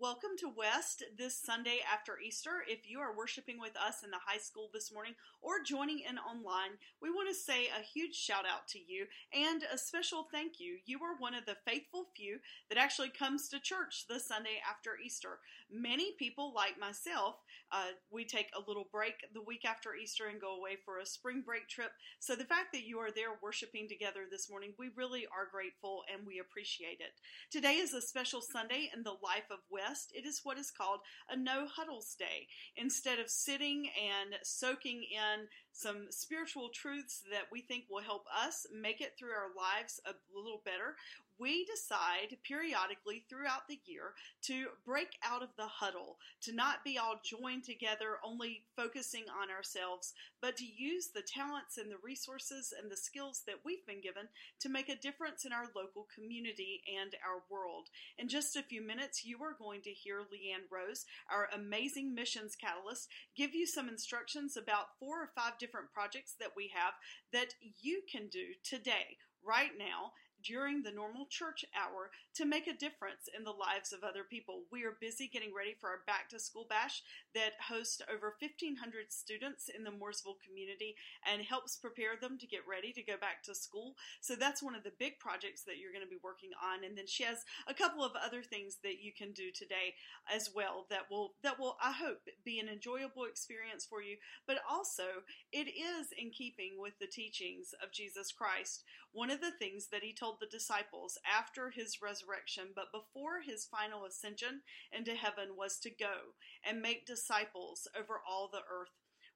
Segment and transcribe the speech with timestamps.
[0.00, 2.62] Welcome to West this Sunday after Easter.
[2.68, 6.18] If you are worshiping with us in the high school this morning or joining in
[6.18, 10.60] online, we want to say a huge shout out to you and a special thank
[10.60, 10.76] you.
[10.86, 12.38] You are one of the faithful few
[12.68, 15.40] that actually comes to church the Sunday after Easter.
[15.68, 17.42] Many people, like myself,
[17.72, 21.06] uh, we take a little break the week after Easter and go away for a
[21.06, 21.90] spring break trip.
[22.20, 26.02] So the fact that you are there worshiping together this morning, we really are grateful
[26.12, 27.14] and we appreciate it.
[27.50, 31.00] Today is a special Sunday in the life of West it is what is called
[31.30, 32.46] a no huddles day.
[32.76, 38.66] Instead of sitting and soaking in some spiritual truths that we think will help us
[38.72, 40.96] make it through our lives a little better,
[41.38, 46.98] we decide periodically throughout the year to break out of the huddle, to not be
[46.98, 52.72] all joined together, only focusing on ourselves, but to use the talents and the resources
[52.80, 54.28] and the skills that we've been given
[54.60, 57.88] to make a difference in our local community and our world.
[58.18, 62.56] In just a few minutes, you are going to hear Leanne Rose, our amazing missions
[62.56, 66.94] catalyst, give you some instructions about four or five different projects that we have
[67.32, 70.12] that you can do today, right now,
[70.48, 74.64] during the normal church hour to make a difference in the lives of other people.
[74.72, 77.02] We are busy getting ready for our back to school bash
[77.34, 78.80] that hosts over 1,500
[79.12, 80.96] students in the Mooresville community
[81.28, 83.92] and helps prepare them to get ready to go back to school.
[84.22, 86.80] So that's one of the big projects that you're going to be working on.
[86.80, 90.00] And then she has a couple of other things that you can do today
[90.32, 94.16] as well that will that will I hope be an enjoyable experience for you.
[94.46, 98.84] But also it is in keeping with the teachings of Jesus Christ.
[99.12, 103.66] One of the things that he told the disciples after his resurrection, but before his
[103.66, 106.34] final ascension into heaven, was to go
[106.66, 108.94] and make disciples over all the earth.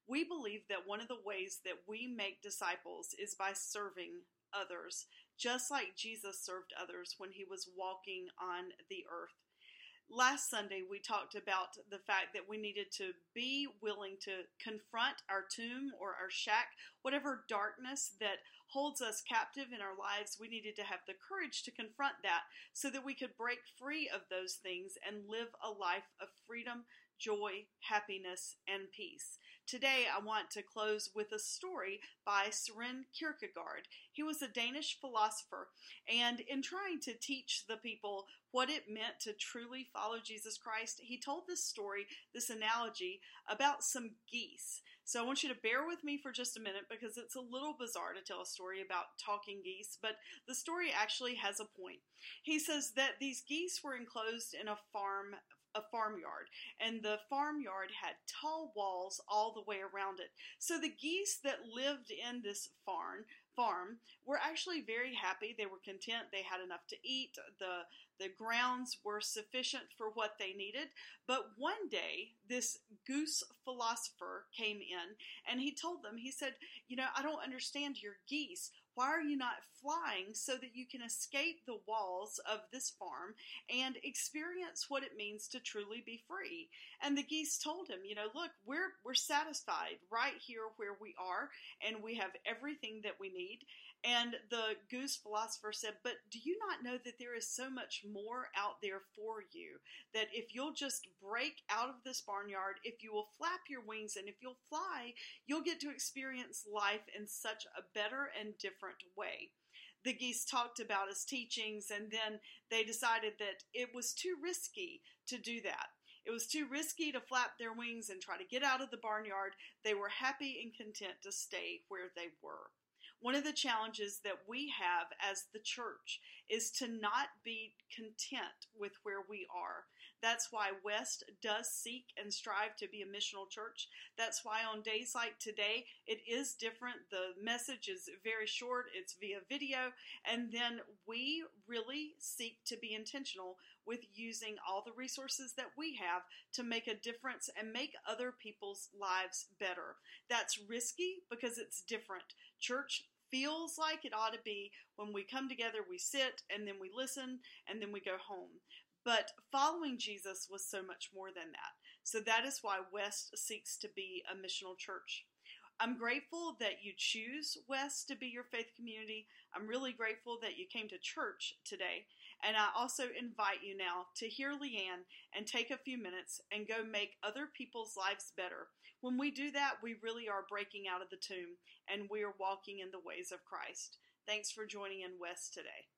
[0.09, 5.07] We believe that one of the ways that we make disciples is by serving others,
[5.39, 9.42] just like Jesus served others when he was walking on the earth
[10.11, 15.23] last Sunday we talked about the fact that we needed to be willing to confront
[15.31, 16.69] our tomb or our shack,
[17.03, 20.39] whatever darkness that holds us captive in our lives.
[20.41, 22.43] We needed to have the courage to confront that
[22.73, 26.85] so that we could break free of those things and live a life of freedom,
[27.19, 29.39] joy, happiness, and peace.
[29.73, 33.89] Today, I want to close with a story by Søren Kierkegaard.
[34.13, 35.69] He was a Danish philosopher,
[36.07, 41.01] and in trying to teach the people what it meant to truly follow Jesus Christ,
[41.03, 44.83] he told this story, this analogy about some geese.
[45.07, 47.41] So I want you to bear with me for just a minute because it's a
[47.41, 50.17] little bizarre to tell a story about talking geese, but
[50.47, 52.01] the story actually has a point.
[52.43, 55.37] He says that these geese were enclosed in a farm
[55.75, 56.49] a farmyard,
[56.81, 60.31] and the farmyard had tall walls all the way around it.
[60.59, 63.25] So the geese that lived in this farm
[63.57, 65.55] farm were actually very happy.
[65.57, 66.29] They were content.
[66.33, 67.37] They had enough to eat.
[67.59, 67.87] The
[68.23, 70.89] the grounds were sufficient for what they needed.
[71.27, 75.17] But one day, this goose philosopher came in
[75.51, 76.55] and he told them, he said,
[76.89, 78.71] You know, I don't understand your geese.
[78.95, 83.35] Why are you not flying so that you can escape the walls of this farm
[83.75, 86.69] and experience what it means to truly be free?
[87.03, 91.15] And the geese told him, you know, look, we're we're satisfied right here where we
[91.19, 91.49] are
[91.87, 93.42] and we have everything that we need.
[94.05, 98.03] And the goose philosopher said, But do you not know that there is so much
[98.05, 99.79] more out there for you?
[100.13, 104.17] That if you'll just break out of this barnyard, if you will flap your wings,
[104.17, 105.15] and if you'll fly,
[105.47, 109.51] you'll get to experience life in such a better and different way.
[110.05, 115.03] The geese talked about his teachings, and then they decided that it was too risky
[115.29, 115.95] to do that.
[116.25, 118.97] It was too risky to flap their wings and try to get out of the
[118.97, 119.55] barnyard.
[119.85, 122.71] They were happy and content to stay where they were.
[123.23, 128.67] One of the challenges that we have as the church is to not be content
[128.77, 129.85] with where we are.
[130.21, 133.89] That's why West does seek and strive to be a missional church.
[134.19, 136.97] That's why on days like today, it is different.
[137.11, 139.93] The message is very short, it's via video,
[140.25, 143.57] and then we really seek to be intentional
[143.87, 146.23] with using all the resources that we have
[146.55, 149.97] to make a difference and make other people's lives better.
[150.31, 152.35] That's risky because it's different.
[152.61, 156.75] Church feels like it ought to be when we come together, we sit and then
[156.81, 158.61] we listen and then we go home.
[159.05, 161.75] But following Jesus was so much more than that.
[162.05, 165.25] So that is why West seeks to be a missional church.
[165.83, 169.27] I'm grateful that you choose West to be your faith community.
[169.53, 172.07] I'm really grateful that you came to church today.
[172.47, 175.03] And I also invite you now to hear Leanne
[175.35, 178.69] and take a few minutes and go make other people's lives better.
[179.01, 181.59] When we do that, we really are breaking out of the tomb
[181.93, 183.99] and we are walking in the ways of Christ.
[184.25, 185.91] Thanks for joining in West today.